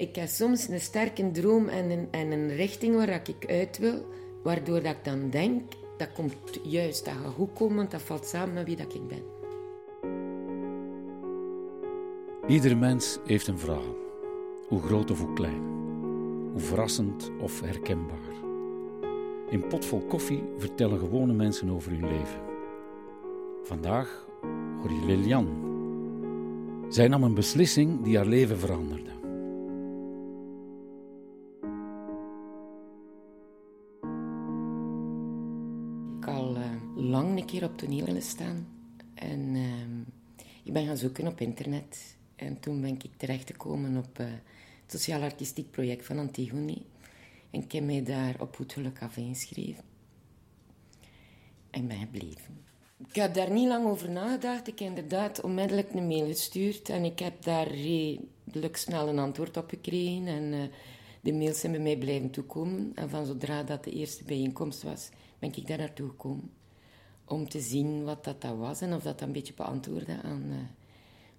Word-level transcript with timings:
Ik 0.00 0.16
heb 0.16 0.28
soms 0.28 0.68
een 0.68 0.80
sterke 0.80 1.30
droom 1.30 1.68
en 1.68 1.90
een, 1.90 2.08
en 2.10 2.30
een 2.30 2.56
richting 2.56 2.94
waar 2.94 3.08
ik 3.08 3.44
uit 3.48 3.78
wil, 3.78 4.06
waardoor 4.42 4.82
dat 4.82 4.92
ik 4.92 5.04
dan 5.04 5.30
denk, 5.30 5.62
dat 5.96 6.12
komt 6.12 6.34
juist, 6.62 7.04
dat 7.04 7.14
gaat 7.14 7.32
goed 7.32 7.52
komen, 7.52 7.76
want 7.76 7.90
dat 7.90 8.02
valt 8.02 8.26
samen 8.26 8.54
met 8.54 8.66
wie 8.66 8.76
dat 8.76 8.94
ik 8.94 9.08
ben. 9.08 9.22
Ieder 12.46 12.76
mens 12.76 13.18
heeft 13.26 13.46
een 13.46 13.58
verhaal, 13.58 13.96
hoe 14.68 14.82
groot 14.82 15.10
of 15.10 15.18
hoe 15.18 15.32
klein, 15.32 15.62
hoe 16.52 16.60
verrassend 16.60 17.30
of 17.40 17.60
herkenbaar. 17.60 18.34
In 19.48 19.66
Potvol 19.66 20.00
Koffie 20.00 20.42
vertellen 20.58 20.98
gewone 20.98 21.32
mensen 21.32 21.70
over 21.70 21.92
hun 21.92 22.08
leven. 22.08 22.40
Vandaag 23.62 24.26
hoor 24.80 24.92
je 24.92 25.04
Lilian. 25.06 25.48
Zij 26.88 27.08
nam 27.08 27.22
een 27.22 27.34
beslissing 27.34 28.02
die 28.02 28.16
haar 28.16 28.26
leven 28.26 28.58
veranderde. 28.58 29.19
Lang 37.10 37.38
een 37.38 37.46
keer 37.46 37.64
op 37.64 37.78
toneel 37.78 38.04
willen 38.04 38.22
staan. 38.22 38.68
En 39.14 39.54
uh, 39.54 40.42
ik 40.64 40.72
ben 40.72 40.86
gaan 40.86 40.96
zoeken 40.96 41.26
op 41.26 41.40
internet. 41.40 42.16
En 42.36 42.60
toen 42.60 42.80
ben 42.80 42.90
ik 42.90 43.10
terechtgekomen 43.16 43.96
op 43.96 44.18
uh, 44.20 44.26
het 44.82 44.90
sociaal-artistiek 44.90 45.70
project 45.70 46.06
van 46.06 46.18
Antigone. 46.18 46.82
En 47.50 47.62
ik 47.62 47.72
heb 47.72 47.84
mij 47.84 48.02
daar 48.02 48.34
op 48.38 48.56
goed 48.56 48.72
geluk 48.72 49.02
af 49.02 49.16
ingeschreven. 49.16 49.84
En 51.70 51.88
ben 51.88 51.98
gebleven. 51.98 52.58
Ik 53.08 53.14
heb 53.14 53.34
daar 53.34 53.50
niet 53.50 53.68
lang 53.68 53.86
over 53.86 54.10
nagedacht. 54.10 54.68
Ik 54.68 54.78
heb 54.78 54.88
inderdaad 54.88 55.40
onmiddellijk 55.40 55.92
een 55.92 56.06
mail 56.06 56.26
gestuurd. 56.26 56.88
En 56.88 57.04
ik 57.04 57.18
heb 57.18 57.42
daar 57.42 57.68
redelijk 57.68 58.76
snel 58.76 59.08
een 59.08 59.18
antwoord 59.18 59.56
op 59.56 59.68
gekregen. 59.68 60.26
En 60.26 60.52
uh, 60.52 60.62
de 61.20 61.32
mails 61.32 61.60
zijn 61.60 61.72
bij 61.72 61.80
mij 61.80 61.96
blijven 61.96 62.30
toekomen. 62.30 62.92
En 62.94 63.10
van 63.10 63.26
zodra 63.26 63.62
dat 63.62 63.84
de 63.84 63.90
eerste 63.90 64.24
bijeenkomst 64.24 64.82
was, 64.82 65.08
ben 65.38 65.56
ik 65.56 65.66
daar 65.66 65.78
naartoe 65.78 66.08
gekomen 66.08 66.50
om 67.30 67.48
te 67.48 67.60
zien 67.60 68.04
wat 68.04 68.24
dat, 68.24 68.40
dat 68.40 68.56
was 68.56 68.80
en 68.80 68.94
of 68.94 69.02
dat, 69.02 69.20
een 69.20 69.32
beetje 69.32 69.54
beantwoordde 69.54 70.22
aan 70.22 70.44
uh, 70.48 70.56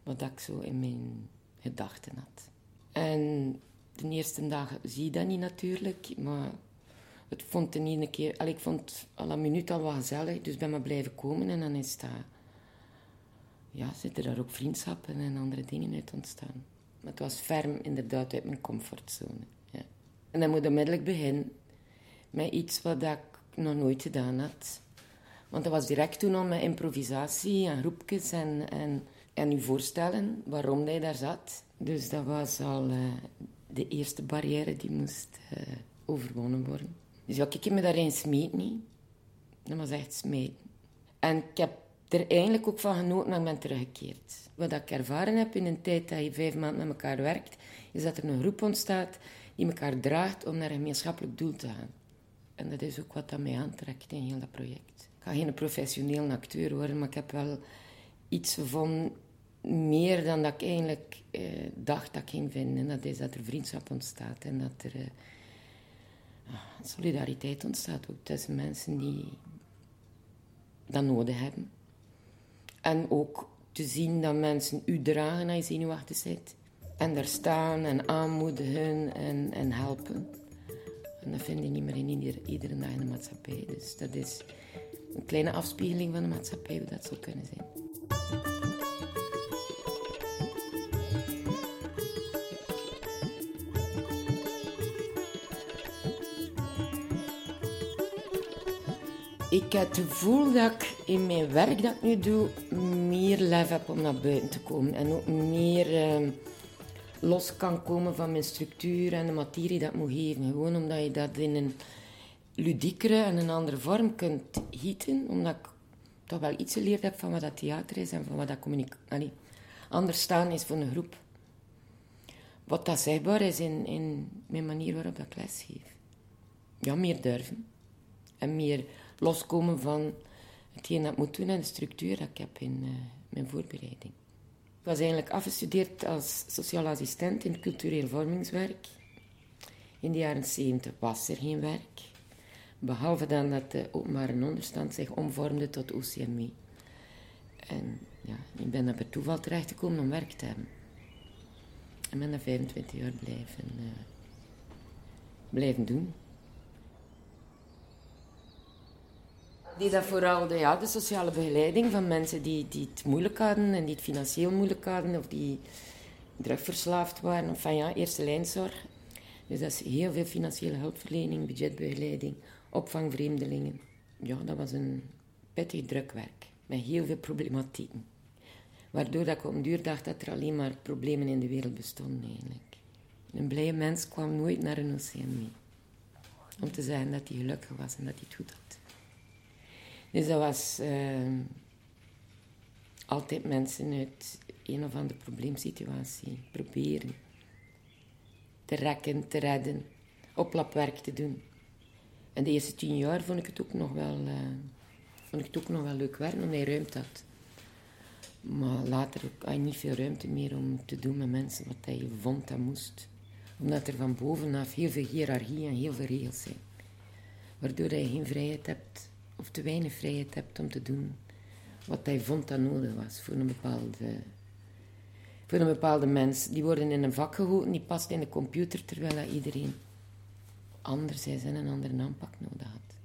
wat 0.03 0.22
ik 0.22 0.39
zo 0.39 0.59
in 0.59 0.80
mijn 0.80 1.30
gedachten 1.59 2.11
had. 2.16 2.50
En 2.92 3.56
de 3.95 4.09
eerste 4.09 4.48
dag 4.48 4.80
zie 4.83 5.03
je 5.03 5.11
dat 5.11 5.28
niet 5.28 5.39
natuurlijk, 5.39 6.17
maar 6.17 6.52
het 7.28 7.44
vond 7.48 7.80
niet 7.80 8.02
een 8.02 8.09
keer... 8.09 8.38
Al, 8.38 8.48
ik 8.48 8.59
vond 8.59 9.08
al 9.14 9.31
een 9.31 9.42
minuut 9.42 9.72
al 9.72 9.81
wat 9.81 9.94
gezellig, 9.94 10.42
dus 10.42 10.58
ben 10.58 10.70
maar 10.70 10.81
blijven 10.81 11.16
komen 11.16 11.50
en 11.50 11.59
dan 11.59 11.75
is 11.75 11.98
dat... 11.98 12.09
Ja, 13.72 13.94
zitten 13.94 14.23
daar 14.23 14.39
ook 14.39 14.52
vriendschappen 14.52 15.16
en 15.16 15.38
andere 15.38 15.66
dingen 15.66 15.94
uit 15.94 16.11
ontstaan. 16.14 16.66
Maar 17.02 17.11
het 17.11 17.20
was 17.20 17.36
ferm 17.36 17.80
inderdaad 17.81 18.33
uit 18.33 18.44
mijn 18.44 18.61
comfortzone. 18.61 19.45
Ja. 19.72 19.81
En 20.31 20.39
dan 20.39 20.50
moet 20.50 20.61
je 20.61 20.67
onmiddellijk 20.67 21.03
beginnen 21.03 21.52
met 22.30 22.52
iets 22.52 22.81
wat 22.81 23.03
ik 23.03 23.20
nog 23.55 23.76
nooit 23.76 24.02
gedaan 24.02 24.39
had. 24.39 24.81
Want 25.52 25.64
dat 25.64 25.74
was 25.74 25.88
direct 25.88 26.20
toen 26.20 26.36
al 26.36 26.44
met 26.44 26.62
improvisatie 26.62 27.68
en 27.68 27.80
groepjes 27.80 28.32
en, 28.32 28.70
en, 28.70 29.04
en 29.34 29.52
u 29.52 29.62
voorstellen 29.62 30.42
waarom 30.46 30.86
hij 30.86 31.00
daar 31.00 31.16
zat. 31.16 31.64
Dus 31.78 32.10
dat 32.10 32.26
was 32.26 32.60
al 32.60 32.90
uh, 32.90 32.98
de 33.68 33.88
eerste 33.88 34.24
barrière 34.24 34.76
die 34.76 34.92
moest 34.92 35.40
uh, 35.54 35.64
overwonnen 36.06 36.66
worden. 36.66 36.96
Dus 37.26 37.36
ja, 37.36 37.46
ik 37.50 37.64
heb 37.64 37.74
me 37.74 37.82
daarin 37.82 38.12
smeet 38.12 38.54
niet. 38.54 38.82
Dat 39.64 39.78
was 39.78 39.90
echt 39.90 40.14
smeten. 40.14 40.56
En 41.20 41.38
ik 41.38 41.58
heb 41.58 41.72
er 42.08 42.28
eigenlijk 42.28 42.68
ook 42.68 42.80
van 42.80 42.96
genoten 42.96 43.30
dat 43.30 43.40
ik 43.40 43.46
ben 43.46 43.60
teruggekeerd. 43.60 44.34
Wat 44.56 44.72
ik 44.72 44.92
ervaren 44.92 45.38
heb 45.38 45.56
in 45.56 45.66
een 45.66 45.82
tijd 45.82 46.10
dat 46.10 46.24
je 46.24 46.34
vijf 46.34 46.56
maanden 46.56 46.88
met 46.88 46.88
elkaar 46.88 47.18
werkt, 47.18 47.56
is 47.92 48.04
dat 48.04 48.18
er 48.18 48.24
een 48.24 48.40
groep 48.40 48.62
ontstaat 48.62 49.18
die 49.56 49.68
elkaar 49.68 50.00
draagt 50.00 50.46
om 50.46 50.58
naar 50.58 50.70
een 50.70 50.76
gemeenschappelijk 50.76 51.38
doel 51.38 51.56
te 51.56 51.68
gaan. 51.68 52.01
En 52.62 52.70
dat 52.70 52.81
is 52.81 53.00
ook 53.00 53.14
wat 53.14 53.30
dat 53.30 53.40
mij 53.40 53.58
aantrekt 53.58 54.12
in 54.12 54.23
heel 54.23 54.40
dat 54.40 54.52
project. 54.52 55.09
Ik 55.17 55.23
ga 55.23 55.34
geen 55.34 55.54
professioneel 55.54 56.30
acteur 56.30 56.76
worden, 56.76 56.99
maar 56.99 57.08
ik 57.08 57.14
heb 57.14 57.32
wel 57.32 57.60
iets 58.30 58.58
van 58.64 59.11
meer 59.61 60.23
dan 60.23 60.42
dat 60.42 60.54
ik 60.54 60.67
eigenlijk 60.67 61.22
eh, 61.32 61.42
dacht 61.76 62.14
dat 62.14 62.22
ik 62.22 62.30
ging 62.30 62.52
vinden. 62.52 62.88
Dat 62.88 63.05
is 63.05 63.17
dat 63.17 63.33
er 63.33 63.44
vriendschap 63.44 63.92
ontstaat 63.92 64.44
en 64.44 64.60
dat 64.60 64.83
er 64.83 64.95
eh, 64.95 65.08
ah, 66.48 66.86
solidariteit 66.86 67.66
ontstaat 67.66 68.05
ook 68.10 68.17
tussen 68.23 68.55
mensen 68.55 68.98
die 68.98 69.26
dat 70.86 71.04
nodig 71.04 71.39
hebben. 71.39 71.70
En 72.82 73.11
ook 73.11 73.49
te 73.72 73.83
zien 73.83 74.22
dat 74.22 74.36
mensen 74.36 74.82
u 74.86 75.02
dragen 75.02 75.49
als 75.49 75.58
je 75.58 75.64
zenuwachtig 75.64 76.17
zit. 76.17 76.55
En 76.98 77.16
daar 77.16 77.26
staan 77.26 77.83
en 77.83 78.08
aanmoedigen 78.08 79.16
en, 79.16 79.54
en 79.54 79.72
helpen. 79.72 80.30
En 81.23 81.32
dat 81.32 81.42
vind 81.42 81.64
je 81.64 81.70
niet 81.70 81.83
meer 81.83 81.98
in 81.98 82.09
ieder, 82.09 82.36
iedere 82.45 82.77
dag 82.80 82.89
in 82.89 82.99
de 82.99 83.05
maatschappij. 83.05 83.64
Dus 83.67 83.98
dat 83.98 84.15
is 84.15 84.43
een 85.15 85.26
kleine 85.26 85.52
afspiegeling 85.52 86.14
van 86.14 86.23
de 86.23 86.30
maatschappij, 86.30 86.77
hoe 86.77 86.87
dat 86.89 87.05
zou 87.05 87.20
kunnen 87.20 87.45
zijn. 87.45 87.65
Ik 99.52 99.73
heb 99.73 99.87
het 99.87 99.98
gevoel 99.98 100.52
dat 100.52 100.71
ik 100.71 100.95
in 101.05 101.26
mijn 101.26 101.52
werk 101.52 101.81
dat 101.81 101.92
ik 101.92 102.02
nu 102.02 102.20
doe, 102.20 102.48
meer 103.08 103.37
lef 103.37 103.70
heb 103.70 103.89
om 103.89 104.02
naar 104.02 104.20
buiten 104.20 104.49
te 104.49 104.60
komen. 104.60 104.93
En 104.93 105.11
ook 105.11 105.27
meer 105.27 106.20
uh, 106.21 106.27
los 107.21 107.58
kan 107.58 107.83
komen 107.83 108.15
van 108.15 108.32
mijn 108.32 108.43
structuur 108.43 109.14
en 109.14 109.26
de 109.26 109.32
materie 109.32 109.80
dat 109.80 109.89
ik 109.89 109.95
moet 109.95 110.11
geven. 110.11 110.43
Gewoon 110.43 110.76
omdat 110.76 111.04
je 111.04 111.11
dat 111.11 111.37
in 111.37 111.55
een 111.55 111.76
ludiekere 112.55 113.23
en 113.23 113.37
een 113.37 113.49
andere 113.49 113.77
vorm 113.77 114.15
kunt 114.15 114.61
gieten, 114.71 115.26
omdat 115.30 115.55
ik 115.55 115.70
toch 116.26 116.39
wel 116.39 116.60
iets 116.60 116.73
geleerd 116.73 117.02
heb 117.02 117.20
van 117.20 117.31
wat 117.31 117.42
dat 117.42 117.58
theater 117.58 117.98
is 117.98 118.11
en 118.11 118.26
van 118.26 118.36
wat 118.36 118.48
dat 118.48 118.60
communicatie... 118.60 119.31
Anders 119.89 120.21
staan 120.21 120.52
is 120.52 120.64
voor 120.64 120.77
een 120.77 120.92
groep. 120.92 121.17
Wat 122.64 122.86
dat 122.86 122.99
zichtbaar 122.99 123.42
is 123.42 123.60
in, 123.60 123.86
in 123.86 124.30
mijn 124.48 124.65
manier 124.65 124.93
waarop 124.93 125.20
ik 125.20 125.36
les 125.36 125.65
geef. 125.67 125.95
Ja, 126.80 126.95
meer 126.95 127.21
durven. 127.21 127.65
En 128.38 128.56
meer 128.56 128.86
loskomen 129.18 129.80
van 129.80 130.13
hetgeen 130.71 131.04
dat 131.04 131.12
ik 131.12 131.18
moet 131.18 131.36
doen 131.36 131.50
en 131.50 131.60
de 131.60 131.65
structuur 131.65 132.18
dat 132.18 132.27
ik 132.27 132.38
heb 132.38 132.60
in 132.60 132.80
uh, 132.83 132.89
mijn 133.30 133.48
voorbereiding. 133.48 134.13
Ik 134.81 134.88
was 134.88 135.00
eigenlijk 135.00 135.30
afgestudeerd 135.30 136.06
als 136.06 136.44
sociaal 136.47 136.88
assistent 136.88 137.44
in 137.44 137.59
cultureel 137.59 138.07
vormingswerk. 138.07 138.88
In 140.00 140.12
de 140.12 140.18
jaren 140.18 140.44
70 140.44 140.92
was 141.00 141.30
er 141.30 141.36
geen 141.36 141.59
werk. 141.59 142.01
Behalve 142.80 143.25
dan 143.25 143.50
dat 143.50 143.71
de 143.71 143.88
openbare 143.92 144.33
onderstand 144.33 144.94
zich 144.94 145.09
omvormde 145.09 145.69
tot 145.69 145.92
OCME. 145.92 146.50
En 147.68 148.00
ja, 148.21 148.36
ik 148.57 148.71
ben 148.71 148.86
daar 148.86 148.95
per 148.95 149.09
toeval 149.09 149.39
terechtgekomen 149.39 150.00
om 150.00 150.09
werk 150.09 150.31
te 150.31 150.45
hebben. 150.45 150.68
En 152.09 152.19
ben 152.19 152.31
daar 152.31 152.39
25 152.39 153.00
jaar 153.00 153.12
blijven, 153.12 153.65
uh, 153.80 153.86
blijven 155.50 155.86
doen. 155.86 156.13
Die 159.77 159.89
dat 159.89 160.04
vooral 160.04 160.48
de, 160.48 160.56
ja, 160.56 160.75
de 160.75 160.88
sociale 160.88 161.31
begeleiding 161.31 161.92
van 161.92 162.07
mensen 162.07 162.42
die, 162.42 162.65
die 162.69 162.89
het 162.94 163.06
moeilijk 163.06 163.38
hadden 163.38 163.74
en 163.74 163.86
die 163.86 163.95
het 163.95 164.04
financieel 164.04 164.51
moeilijk 164.51 164.86
hadden 164.86 165.18
of 165.18 165.27
die 165.27 165.59
drugverslaafd 166.38 167.21
waren. 167.21 167.50
Enfin 167.50 167.75
ja, 167.75 167.94
eerste 167.94 168.24
lijnzorg. 168.24 168.86
Dus 169.48 169.60
dat 169.60 169.71
is 169.71 169.83
heel 169.83 170.12
veel 170.12 170.25
financiële 170.25 170.77
hulpverlening, 170.77 171.48
budgetbegeleiding, 171.48 172.33
opvang 172.69 173.12
vreemdelingen. 173.12 173.80
Ja, 174.18 174.38
dat 174.45 174.57
was 174.57 174.71
een 174.71 175.04
pittig 175.54 175.86
drukwerk 175.86 176.45
met 176.65 176.80
heel 176.80 177.06
veel 177.06 177.18
problematieken. 177.18 178.06
Waardoor 178.92 179.25
dat 179.25 179.38
ik 179.38 179.45
op 179.45 179.54
een 179.54 179.62
duur 179.62 179.81
dacht 179.81 180.06
dat 180.06 180.21
er 180.21 180.31
alleen 180.31 180.56
maar 180.56 180.75
problemen 180.81 181.27
in 181.27 181.39
de 181.39 181.48
wereld 181.48 181.75
bestonden 181.75 182.30
eigenlijk. 182.30 182.77
Een 183.33 183.48
blije 183.48 183.74
mens 183.74 184.07
kwam 184.07 184.36
nooit 184.36 184.62
naar 184.62 184.78
een 184.78 184.94
oceaan 184.94 185.38
mee. 185.38 185.51
Om 186.62 186.72
te 186.72 186.81
zeggen 186.81 187.12
dat 187.12 187.28
hij 187.28 187.38
gelukkig 187.38 187.78
was 187.78 187.96
en 187.98 188.06
dat 188.06 188.13
hij 188.13 188.24
het 188.28 188.36
goed 188.36 188.51
had. 188.51 188.81
Dus 190.12 190.28
dat 190.28 190.40
was 190.40 190.80
uh, 190.80 191.40
altijd 193.06 193.44
mensen 193.44 193.94
uit 193.94 194.40
een 194.63 194.84
of 194.84 194.96
andere 194.96 195.19
probleemsituatie 195.19 196.40
proberen 196.52 197.12
te 198.66 198.75
rekken, 198.75 199.28
te 199.28 199.40
redden, 199.40 199.86
oplapwerk 200.36 200.98
te 200.98 201.13
doen. 201.13 201.42
En 202.34 202.44
de 202.44 202.52
eerste 202.52 202.75
tien 202.75 202.98
jaar 202.98 203.22
vond 203.22 203.40
ik 203.40 203.46
het 203.46 203.62
ook 203.62 203.74
nog 203.74 203.92
wel, 203.92 204.19
uh, 204.28 204.34
vond 205.30 205.46
ik 205.46 205.54
het 205.54 205.58
ook 205.58 205.69
nog 205.69 205.84
wel 205.84 205.94
leuk 205.94 206.18
werk, 206.18 206.34
omdat 206.34 206.60
je 206.60 206.66
ruimte 206.66 206.98
had. 206.98 207.24
Maar 208.42 208.84
later 208.88 209.22
had 209.40 209.54
je 209.54 209.60
niet 209.60 209.75
veel 209.75 209.94
ruimte 209.94 210.28
meer 210.28 210.56
om 210.56 210.86
te 210.86 211.00
doen 211.00 211.18
met 211.18 211.31
mensen 211.31 211.66
wat 211.68 211.96
je 211.96 212.10
vond 212.19 212.48
dat 212.48 212.58
moest. 212.58 213.08
Omdat 213.60 213.88
er 213.88 213.96
van 213.96 214.16
bovenaf 214.16 214.74
heel 214.74 214.90
veel 214.90 215.06
hiërarchie 215.06 215.68
en 215.68 215.75
heel 215.75 215.94
veel 215.94 216.06
regels 216.06 216.42
zijn. 216.42 216.58
Waardoor 217.60 217.94
je 217.94 218.08
geen 218.08 218.25
vrijheid 218.25 218.66
hebt, 218.66 219.10
of 219.42 219.50
te 219.50 219.62
weinig 219.62 219.94
vrijheid 219.94 220.36
hebt 220.36 220.60
om 220.60 220.70
te 220.70 220.82
doen 220.82 221.16
wat 221.86 222.06
hij 222.06 222.20
vond 222.20 222.48
dat 222.48 222.60
nodig 222.60 222.94
was 222.94 223.22
voor 223.22 223.34
een 223.34 223.48
bepaalde, 223.48 224.16
voor 225.48 225.60
een 225.60 225.66
bepaalde 225.66 226.06
mens. 226.06 226.48
Die 226.48 226.64
worden 226.64 226.92
in 226.92 227.04
een 227.04 227.14
vak 227.14 227.36
gegoten, 227.36 227.72
die 227.72 227.82
past 227.82 228.10
in 228.10 228.20
de 228.20 228.30
computer, 228.30 228.86
terwijl 228.86 229.16
dat 229.16 229.30
iedereen 229.34 229.76
anders 230.82 231.28
is 231.28 231.44
en 231.44 231.56
een 231.56 231.70
andere 231.70 232.04
aanpak 232.04 232.34
nodig 232.38 232.68
had. 232.68 232.96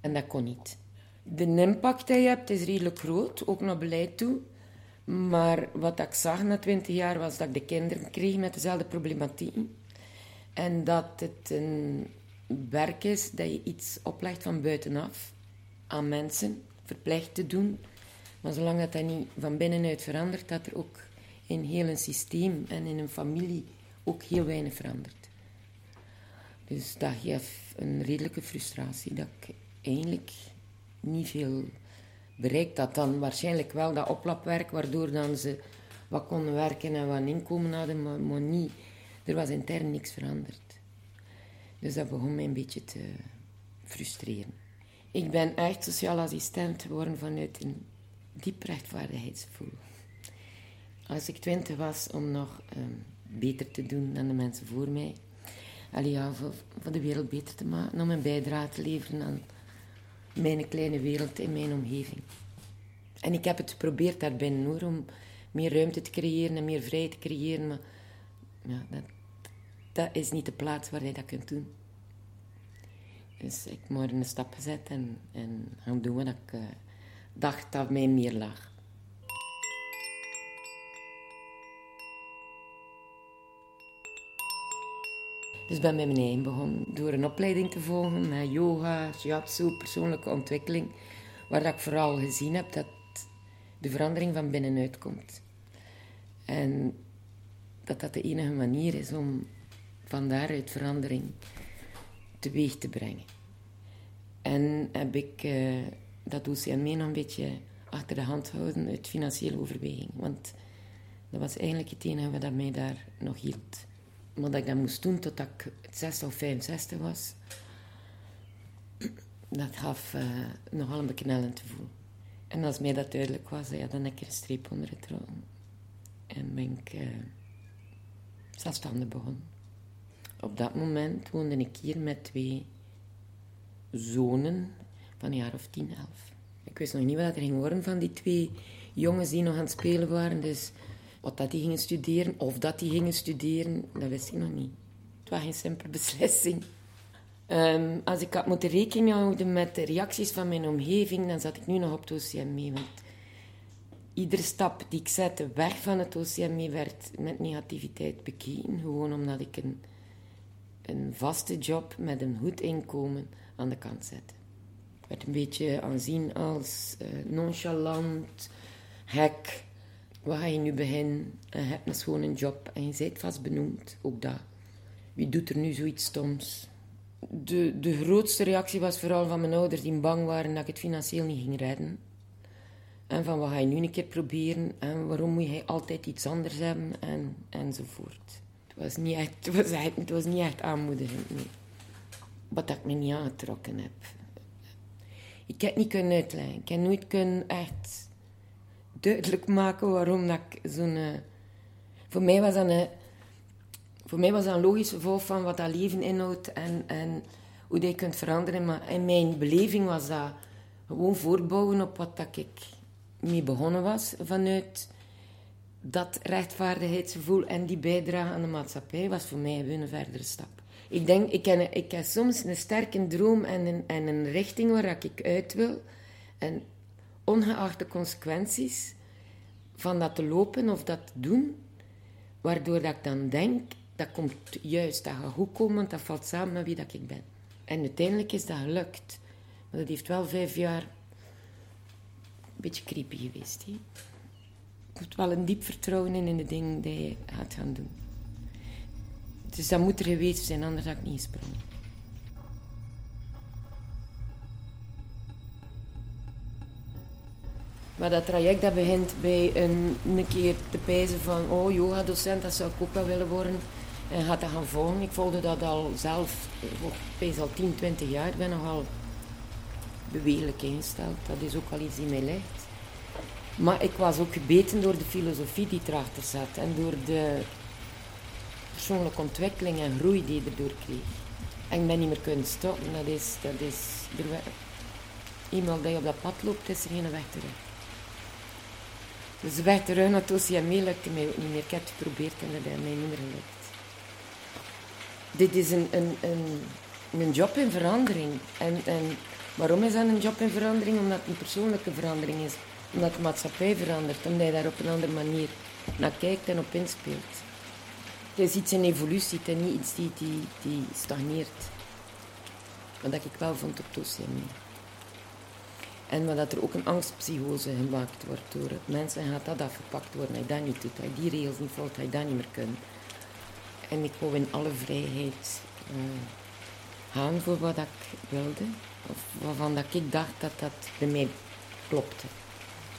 En 0.00 0.14
dat 0.14 0.26
kon 0.26 0.44
niet. 0.44 0.76
De 1.22 1.44
impact 1.44 2.06
die 2.06 2.16
je 2.16 2.28
hebt 2.28 2.50
is 2.50 2.64
redelijk 2.64 2.98
groot, 2.98 3.46
ook 3.46 3.60
naar 3.60 3.78
beleid 3.78 4.18
toe. 4.18 4.38
Maar 5.04 5.68
wat 5.72 6.00
ik 6.00 6.14
zag 6.14 6.42
na 6.42 6.58
twintig 6.58 6.94
jaar 6.94 7.18
was 7.18 7.36
dat 7.36 7.46
ik 7.48 7.54
de 7.54 7.64
kinderen 7.64 8.10
kreeg 8.10 8.36
met 8.36 8.54
dezelfde 8.54 8.84
problematiek. 8.84 9.56
En 10.52 10.84
dat 10.84 11.06
het 11.16 11.50
een 11.50 12.06
werk 12.70 13.04
is 13.04 13.30
dat 13.30 13.46
je 13.46 13.60
iets 13.64 13.98
oplegt 14.02 14.42
van 14.42 14.62
buitenaf 14.62 15.32
aan 15.86 16.08
mensen, 16.08 16.62
verplicht 16.84 17.34
te 17.34 17.46
doen. 17.46 17.78
Maar 18.40 18.52
zolang 18.52 18.78
dat, 18.78 18.92
dat 18.92 19.02
niet 19.02 19.28
van 19.38 19.56
binnenuit 19.56 20.02
verandert, 20.02 20.48
dat 20.48 20.66
er 20.66 20.76
ook 20.76 20.96
in 21.46 21.62
heel 21.62 21.86
een 21.86 21.98
systeem 21.98 22.64
en 22.68 22.86
in 22.86 22.98
een 22.98 23.08
familie 23.08 23.64
ook 24.04 24.22
heel 24.22 24.44
weinig 24.44 24.74
verandert. 24.74 25.28
Dus 26.64 26.94
dat 26.98 27.12
geeft 27.22 27.50
een 27.76 28.02
redelijke 28.02 28.42
frustratie 28.42 29.14
dat 29.14 29.26
ik 29.40 29.54
eigenlijk 29.80 30.30
niet 31.00 31.28
veel 31.28 31.64
bereikt 32.36 32.78
had. 32.78 32.94
Dan 32.94 33.18
waarschijnlijk 33.18 33.72
wel 33.72 33.94
dat 33.94 34.08
oplapwerk, 34.08 34.70
waardoor 34.70 35.10
dan 35.10 35.36
ze 35.36 35.58
wat 36.08 36.26
konden 36.26 36.54
werken 36.54 36.94
en 36.94 37.08
wat 37.08 37.20
inkomen 37.20 37.72
hadden, 37.72 38.02
maar, 38.02 38.20
maar 38.20 38.40
niet. 38.40 38.72
Er 39.24 39.34
was 39.34 39.48
intern 39.48 39.90
niks 39.90 40.12
veranderd. 40.12 40.63
Dus 41.84 41.94
dat 41.94 42.08
begon 42.08 42.34
mij 42.34 42.44
een 42.44 42.52
beetje 42.52 42.84
te 42.84 43.00
frustreren. 43.84 44.52
Ik 45.10 45.30
ben 45.30 45.56
echt 45.56 45.84
sociaal 45.84 46.18
assistent 46.18 46.82
geworden 46.82 47.18
vanuit 47.18 47.64
een 47.64 47.86
diep 48.32 48.62
rechtvaardigheidsgevoel. 48.62 49.72
Als 51.06 51.28
ik 51.28 51.36
twintig 51.36 51.76
was 51.76 52.08
om 52.10 52.30
nog 52.30 52.62
ehm, 52.68 52.92
beter 53.22 53.70
te 53.70 53.86
doen 53.86 54.14
dan 54.14 54.26
de 54.26 54.32
mensen 54.32 54.66
voor 54.66 54.88
mij, 54.88 55.14
allee, 55.92 56.10
ja, 56.10 56.32
voor, 56.32 56.92
de 56.92 57.00
wereld 57.00 57.28
beter 57.28 57.54
te 57.54 57.64
maken, 57.64 58.00
om 58.00 58.10
een 58.10 58.22
bijdrage 58.22 58.68
te 58.68 58.82
leveren 58.82 59.22
aan 59.22 59.42
mijn 60.34 60.68
kleine 60.68 61.00
wereld 61.00 61.38
in 61.38 61.52
mijn 61.52 61.72
omgeving. 61.72 62.22
En 63.20 63.32
ik 63.32 63.44
heb 63.44 63.56
het 63.56 63.70
geprobeerd 63.70 64.20
daarbinnen 64.20 64.64
hoor, 64.64 64.82
om 64.82 65.04
meer 65.50 65.74
ruimte 65.74 66.02
te 66.02 66.10
creëren 66.10 66.56
en 66.56 66.64
meer 66.64 66.82
vrijheid 66.82 67.10
te 67.10 67.18
creëren, 67.18 67.68
maar 67.68 67.80
ja, 68.62 68.82
dat, 68.90 69.02
dat 69.94 70.08
is 70.12 70.30
niet 70.30 70.46
de 70.46 70.52
plaats 70.52 70.90
waar 70.90 71.04
je 71.04 71.12
dat 71.12 71.24
kunt 71.24 71.48
doen. 71.48 71.66
Dus 73.38 73.66
ik 73.66 73.88
moet 73.88 74.12
een 74.12 74.24
stap 74.24 74.54
gezet 74.54 74.88
en, 74.88 75.18
en 75.32 75.68
gaan 75.80 76.00
doen 76.00 76.14
wat 76.14 76.26
ik 76.26 76.52
uh, 76.54 76.60
dacht 77.32 77.72
dat 77.72 77.90
mij 77.90 78.08
meer 78.08 78.32
lag. 78.32 78.72
Dus 85.68 85.80
ben 85.80 85.96
met 85.96 86.06
mijn 86.06 86.18
eigen 86.18 86.42
begonnen 86.42 86.94
door 86.94 87.12
een 87.12 87.24
opleiding 87.24 87.70
te 87.70 87.80
volgen 87.80 88.28
met 88.28 88.50
yoga, 88.50 89.12
shiatsu, 89.12 89.76
persoonlijke 89.76 90.30
ontwikkeling, 90.30 90.90
waar 91.48 91.62
ik 91.62 91.78
vooral 91.78 92.18
gezien 92.18 92.54
heb 92.54 92.72
dat 92.72 92.86
de 93.78 93.90
verandering 93.90 94.34
van 94.34 94.50
binnenuit 94.50 94.98
komt. 94.98 95.42
En 96.44 96.96
dat 97.84 98.00
dat 98.00 98.14
de 98.14 98.20
enige 98.20 98.52
manier 98.52 98.94
is 98.94 99.12
om 99.12 99.46
van 100.04 100.28
daaruit 100.28 100.70
verandering 100.70 101.30
teweeg 102.38 102.76
te 102.76 102.88
brengen. 102.88 103.24
En 104.42 104.88
heb 104.92 105.14
ik 105.14 105.42
uh, 105.42 105.86
dat 106.22 106.48
OCME 106.48 106.94
nog 106.94 107.06
een 107.06 107.12
beetje 107.12 107.50
achter 107.90 108.16
de 108.16 108.22
hand 108.22 108.48
gehouden 108.48 108.88
uit 108.88 109.08
financiële 109.08 109.58
overweging. 109.58 110.10
Want 110.14 110.54
dat 111.30 111.40
was 111.40 111.56
eigenlijk 111.56 111.90
het 111.90 112.04
enige 112.04 112.30
wat 112.30 112.52
mij 112.52 112.70
daar 112.70 113.06
nog 113.18 113.40
hield. 113.40 113.86
Maar 114.34 114.50
dat 114.50 114.60
ik 114.60 114.66
dat 114.66 114.76
moest 114.76 115.02
doen 115.02 115.18
totdat 115.18 115.48
ik 115.56 115.72
60 115.90 116.28
of 116.28 116.34
65 116.34 116.98
was, 116.98 117.34
dat 119.48 119.76
gaf 119.76 120.14
uh, 120.14 120.22
nogal 120.70 120.98
een 120.98 121.06
beknellend 121.06 121.60
gevoel. 121.60 121.88
En 122.48 122.64
als 122.64 122.78
mij 122.78 122.92
dat 122.92 123.12
duidelijk 123.12 123.48
was, 123.48 123.68
ja, 123.68 123.86
dan 123.86 124.04
heb 124.04 124.12
ik 124.12 124.26
een 124.26 124.32
streep 124.32 124.70
onder 124.70 124.88
getrokken. 124.88 125.44
En 126.26 126.54
ben 126.54 126.78
ik 126.78 126.94
uh, 126.94 127.08
zelfstandig 128.56 129.08
begonnen. 129.08 129.53
Op 130.44 130.56
dat 130.56 130.74
moment 130.74 131.30
woonde 131.30 131.56
ik 131.56 131.76
hier 131.82 131.98
met 131.98 132.24
twee 132.24 132.66
zonen 133.90 134.70
van 135.18 135.30
een 135.30 135.36
jaar 135.36 135.54
of 135.54 135.66
tien, 135.66 135.90
elf. 135.96 136.32
Ik 136.64 136.78
wist 136.78 136.94
nog 136.94 137.02
niet 137.02 137.16
wat 137.16 137.26
er 137.26 137.40
ging 137.40 137.56
worden 137.56 137.82
van 137.82 137.98
die 137.98 138.12
twee 138.12 138.50
jongens 138.92 139.30
die 139.30 139.42
nog 139.42 139.54
aan 139.54 139.60
het 139.60 139.70
spelen 139.70 140.08
waren. 140.08 140.40
Dus 140.40 140.72
wat 141.20 141.36
dat 141.36 141.50
die 141.50 141.60
gingen 141.60 141.78
studeren, 141.78 142.34
of 142.36 142.58
dat 142.58 142.78
die 142.78 142.90
gingen 142.90 143.12
studeren, 143.12 143.84
dat 143.92 144.08
wist 144.08 144.28
ik 144.28 144.34
nog 144.34 144.52
niet. 144.52 144.70
Het 145.20 145.30
was 145.30 145.40
geen 145.40 145.54
simpele 145.54 145.88
beslissing. 145.98 146.62
Um, 147.48 148.00
als 148.04 148.20
ik 148.20 148.34
had 148.34 148.46
moeten 148.46 148.68
rekening 148.68 149.12
houden 149.12 149.52
met 149.52 149.74
de 149.74 149.84
reacties 149.84 150.30
van 150.30 150.48
mijn 150.48 150.64
omgeving, 150.66 151.28
dan 151.28 151.40
zat 151.40 151.56
ik 151.56 151.66
nu 151.66 151.78
nog 151.78 151.92
op 151.92 152.08
het 152.08 152.10
OCME. 152.10 152.72
Want 152.72 153.02
iedere 154.14 154.42
stap 154.42 154.84
die 154.88 155.00
ik 155.00 155.08
zette 155.08 155.48
weg 155.54 155.76
van 155.76 155.98
het 155.98 156.16
OCME 156.16 156.70
werd 156.70 157.10
met 157.18 157.38
negativiteit 157.38 158.24
bekeken. 158.24 158.78
Gewoon 158.80 159.12
omdat 159.12 159.40
ik 159.40 159.56
een, 159.56 159.80
een 160.86 161.14
vaste 161.14 161.58
job 161.58 161.94
met 161.98 162.22
een 162.22 162.36
goed 162.40 162.60
inkomen 162.60 163.28
aan 163.56 163.68
de 163.68 163.76
kant 163.76 164.04
zette. 164.04 164.34
Ik 165.00 165.08
werd 165.08 165.26
een 165.26 165.32
beetje 165.32 165.80
aanzien 165.80 166.34
als 166.34 166.96
uh, 167.02 167.08
nonchalant, 167.32 168.50
hek. 169.04 169.64
Wat 170.22 170.38
ga 170.38 170.46
je 170.46 170.58
nu 170.58 170.72
beginnen? 170.72 171.38
Je 171.48 171.58
hebt 171.58 172.06
een 172.06 172.34
job 172.34 172.70
en 172.74 172.86
je 172.86 172.94
bent 172.98 173.18
vast 173.18 173.42
benoemd. 173.42 173.96
Ook 174.00 174.22
dat. 174.22 174.40
Wie 175.14 175.28
doet 175.28 175.50
er 175.50 175.56
nu 175.56 175.72
zoiets 175.72 176.04
stoms? 176.04 176.68
De, 177.30 177.80
de 177.80 177.96
grootste 177.96 178.44
reactie 178.44 178.80
was 178.80 179.00
vooral 179.00 179.26
van 179.26 179.40
mijn 179.40 179.54
ouders 179.54 179.82
die 179.82 179.92
bang 179.92 180.26
waren 180.26 180.52
dat 180.52 180.62
ik 180.62 180.66
het 180.66 180.78
financieel 180.78 181.24
niet 181.24 181.42
ging 181.42 181.58
redden. 181.58 181.98
En 183.06 183.24
van 183.24 183.38
wat 183.38 183.50
ga 183.50 183.58
je 183.58 183.66
nu 183.66 183.76
een 183.76 183.90
keer 183.90 184.04
proberen? 184.04 184.72
En 184.78 185.06
waarom 185.06 185.30
moet 185.30 185.50
je 185.50 185.66
altijd 185.66 186.06
iets 186.06 186.26
anders 186.26 186.58
hebben? 186.58 186.92
En, 187.00 187.36
enzovoort. 187.50 188.42
Het 188.74 188.84
was 188.84 188.96
niet 188.96 189.16
echt, 189.16 189.52
was, 189.52 189.70
het 189.94 190.10
was 190.10 190.24
niet 190.24 190.38
echt 190.38 190.62
aanmoedigend, 190.62 191.30
nee. 191.30 191.46
Wat 192.48 192.70
ik 192.70 192.84
me 192.84 192.92
niet 192.92 193.14
aangetrokken 193.14 193.78
heb. 193.78 193.92
Ik 195.46 195.60
heb 195.60 195.76
niet 195.76 195.88
kunnen 195.88 196.12
uitleggen. 196.12 196.54
Ik 196.54 196.68
heb 196.68 196.80
nooit 196.80 197.06
kunnen 197.06 197.48
echt 197.48 198.08
duidelijk 199.00 199.46
maken 199.46 199.90
waarom 199.90 200.26
dat 200.26 200.40
ik 200.50 200.70
zo'n... 200.70 200.96
Uh, 200.96 201.08
voor 202.08 202.22
mij 202.22 202.40
was 202.40 202.54
dat 202.54 202.68
een... 202.68 202.88
Voor 204.06 204.18
mij 204.18 204.32
was 204.32 204.46
een 204.46 204.60
logisch 204.60 204.90
gevolg 204.90 205.26
van 205.26 205.42
wat 205.42 205.56
dat 205.56 205.74
leven 205.74 206.02
inhoudt 206.02 206.52
en, 206.52 206.82
en 206.86 207.22
hoe 207.68 207.78
dat 207.78 207.90
je 207.90 207.94
kunt 207.94 208.16
veranderen. 208.16 208.64
Maar 208.64 208.90
in 208.90 209.04
mijn 209.04 209.38
beleving 209.38 209.86
was 209.86 210.08
dat 210.08 210.32
gewoon 210.86 211.16
voortbouwen 211.16 211.80
op 211.80 211.96
wat 211.96 212.16
dat 212.16 212.36
ik 212.36 212.60
mee 213.20 213.42
begonnen 213.42 213.82
was. 213.82 214.14
Vanuit 214.22 214.88
dat 215.86 216.18
rechtvaardigheidsgevoel 216.22 217.46
en 217.46 217.66
die 217.66 217.76
bijdrage 217.76 218.32
aan 218.32 218.40
de 218.40 218.46
maatschappij 218.46 219.08
was 219.08 219.24
voor 219.24 219.38
mij 219.38 219.58
een 219.58 219.88
verdere 219.88 220.22
stap. 220.22 220.62
Ik 220.88 221.06
denk, 221.06 221.30
ik 221.30 221.44
heb, 221.44 221.72
ik 221.72 221.90
heb 221.90 222.04
soms 222.04 222.44
een 222.44 222.56
sterke 222.56 223.06
droom 223.06 223.44
en 223.44 223.66
een, 223.66 223.84
en 223.86 224.06
een 224.06 224.30
richting 224.30 224.70
waar 224.70 225.04
ik 225.04 225.24
uit 225.24 225.54
wil. 225.54 225.82
En 226.38 226.62
ongeacht 227.24 227.78
de 227.78 227.86
consequenties 227.86 228.94
van 229.76 229.98
dat 229.98 230.14
te 230.14 230.24
lopen 230.24 230.68
of 230.68 230.84
dat 230.84 231.06
te 231.06 231.12
doen, 231.14 231.56
waardoor 232.40 232.82
dat 232.82 232.94
ik 232.94 233.04
dan 233.04 233.28
denk, 233.28 233.72
dat 233.96 234.12
komt 234.12 234.34
juist, 234.60 235.04
dat 235.04 235.12
gaat 235.12 235.32
goed 235.32 235.52
komen, 235.52 235.88
dat 235.88 236.00
valt 236.00 236.24
samen 236.24 236.52
met 236.52 236.64
wie 236.64 236.74
dat 236.74 236.92
ik 236.92 237.06
ben. 237.06 237.22
En 237.64 237.80
uiteindelijk 237.80 238.32
is 238.32 238.46
dat 238.46 238.56
gelukt. 238.56 239.18
Maar 239.70 239.80
dat 239.80 239.88
heeft 239.88 240.08
wel 240.08 240.26
vijf 240.26 240.56
jaar 240.56 240.82
een 240.82 242.56
beetje 242.56 242.84
creepy 242.84 243.16
geweest. 243.16 243.64
Hè? 243.66 243.78
Moet 244.98 245.14
wel 245.14 245.32
een 245.32 245.44
diep 245.44 245.64
vertrouwen 245.64 246.14
in, 246.14 246.26
in 246.26 246.36
de 246.36 246.44
dingen 246.44 246.80
die 246.80 247.02
je 247.02 247.16
gaat 247.26 247.54
gaan 247.54 247.72
doen. 247.72 247.88
Dus 249.44 249.68
dat 249.68 249.80
moet 249.80 250.00
er 250.00 250.06
geweest 250.06 250.44
zijn, 250.44 250.64
anders 250.64 250.86
had 250.86 250.96
ik 250.96 251.04
niet 251.04 251.20
gesprongen. 251.20 251.60
Maar 257.96 258.10
dat 258.10 258.26
traject 258.26 258.60
dat 258.60 258.74
begint 258.74 259.14
bij 259.20 259.50
een, 259.54 259.96
een 260.06 260.26
keer 260.28 260.54
te 260.70 260.78
pijzen 260.78 261.20
van... 261.20 261.50
Oh, 261.50 261.72
yoga-docent, 261.72 262.42
dat 262.42 262.54
zou 262.54 262.70
ik 262.70 262.82
ook 262.82 262.94
wel 262.94 263.04
willen 263.04 263.28
worden. 263.28 263.56
En 264.10 264.24
gaat 264.24 264.40
dat 264.40 264.50
gaan 264.50 264.66
volgen. 264.66 265.00
Ik 265.00 265.12
volgde 265.12 265.40
dat 265.40 265.62
al 265.62 265.90
zelf, 265.96 266.48
ik 267.18 267.38
al 267.38 267.50
10, 267.54 267.74
20 267.74 268.10
jaar. 268.10 268.26
Ik 268.26 268.36
ben 268.36 268.50
nogal 268.50 268.84
bewegelijk 270.12 270.62
ingesteld. 270.62 271.16
Dat 271.26 271.36
is 271.40 271.54
ook 271.54 271.70
wel 271.70 271.80
iets 271.80 271.96
die 271.96 272.06
mij 272.06 272.22
ligt. 272.22 272.63
Maar 273.56 273.82
ik 273.82 273.92
was 273.96 274.18
ook 274.18 274.32
gebeten 274.32 274.82
door 274.82 274.98
de 274.98 275.04
filosofie 275.04 275.68
die 275.68 275.80
erachter 275.86 276.22
zat. 276.22 276.48
En 276.54 276.74
door 276.76 276.92
de 277.04 277.40
persoonlijke 278.72 279.20
ontwikkeling 279.20 279.80
en 279.80 279.96
groei 279.98 280.24
die 280.24 280.34
je 280.34 280.50
erdoor 280.50 280.72
kreeg. 280.84 280.98
En 281.68 281.80
ik 281.80 281.86
ben 281.86 281.98
niet 281.98 282.08
meer 282.08 282.20
kunnen 282.20 282.46
stoppen. 282.46 282.92
Dat 282.92 283.06
is, 283.06 283.34
dat 283.40 283.60
is, 283.68 283.76
er, 284.16 285.96
op 285.96 286.04
dat 286.04 286.20
pad 286.20 286.34
loopt, 286.40 286.68
is 286.68 286.84
er 286.84 286.90
geen 286.90 287.10
weg 287.10 287.22
terug. 287.30 287.50
Dus 289.40 289.62
weg 289.62 289.84
terug 289.84 290.10
naar 290.10 290.22
OCME 290.32 290.82
lukte 290.82 291.10
mij 291.10 291.28
ook 291.28 291.36
niet 291.36 291.50
meer. 291.50 291.58
Ik 291.58 291.70
heb 291.70 291.80
het 291.80 291.92
geprobeerd 291.96 292.34
en 292.40 292.52
dat 292.52 292.62
heeft 292.62 292.82
mij 292.82 292.90
niet 292.90 293.08
meer 293.08 293.16
gelukt. 293.16 293.64
Dit 295.30 295.54
is 295.54 295.70
een, 295.70 295.88
een, 295.90 296.16
een, 296.20 296.62
een 297.20 297.30
job 297.30 297.56
in 297.56 297.70
verandering. 297.70 298.32
En, 298.58 298.80
en 298.84 299.16
waarom 299.54 299.82
is 299.82 299.92
dat 299.92 300.02
een 300.02 300.18
job 300.18 300.40
in 300.40 300.50
verandering? 300.50 300.98
Omdat 300.98 301.18
het 301.18 301.28
een 301.28 301.36
persoonlijke 301.36 301.92
verandering 301.92 302.44
is. 302.44 302.52
Omdat 302.94 303.14
de 303.14 303.20
maatschappij 303.20 303.76
verandert. 303.76 304.26
Omdat 304.26 304.46
je 304.46 304.52
daar 304.52 304.66
op 304.66 304.78
een 304.78 304.88
andere 304.88 305.12
manier 305.12 305.48
naar 305.96 306.12
kijkt 306.18 306.48
en 306.48 306.58
op 306.58 306.66
inspeelt. 306.70 307.34
Het 308.34 308.48
is 308.48 308.54
iets 308.54 308.72
in 308.72 308.84
evolutie, 308.84 309.38
het 309.38 309.48
is 309.48 309.62
niet 309.62 309.74
iets 309.74 309.94
die, 309.94 310.10
die, 310.18 310.40
die 310.62 310.84
stagneert. 310.94 311.60
Wat 313.00 313.14
ik 313.14 313.22
wel 313.38 313.54
vond 313.54 313.78
op 313.78 313.86
OCME. 313.98 314.42
En 316.08 316.26
wat 316.26 316.36
dat 316.36 316.52
er 316.52 316.62
ook 316.62 316.74
een 316.74 316.86
angstpsychose 316.86 317.70
gemaakt 317.76 318.24
wordt 318.26 318.52
door 318.52 318.68
het 318.68 318.88
mensen, 318.88 319.30
gaat 319.30 319.44
dat 319.44 319.60
afgepakt 319.60 320.14
worden. 320.14 320.36
Je 320.36 320.46
dat 320.46 320.64
niet 320.64 320.82
doet, 320.82 320.96
je 320.96 321.20
die 321.20 321.30
regels 321.30 321.58
niet 321.58 321.70
volgt, 321.74 321.96
je 321.96 322.08
dat 322.08 322.24
niet 322.24 322.34
meer 322.34 322.46
kunnen. 322.50 322.76
En 323.88 324.04
ik 324.04 324.12
wou 324.18 324.34
in 324.34 324.48
alle 324.50 324.70
vrijheid 324.84 325.60
uh, 325.90 325.96
gaan 327.12 327.40
voor 327.40 327.58
wat 327.58 327.76
ik 327.76 328.18
wilde. 328.28 328.64
Of 329.06 329.16
waarvan 329.40 329.74
dat 329.74 329.84
ik 329.90 330.12
dacht 330.12 330.32
dat 330.38 330.52
dat 330.58 330.72
bij 330.98 331.08
mij 331.08 331.28
klopte. 331.88 332.26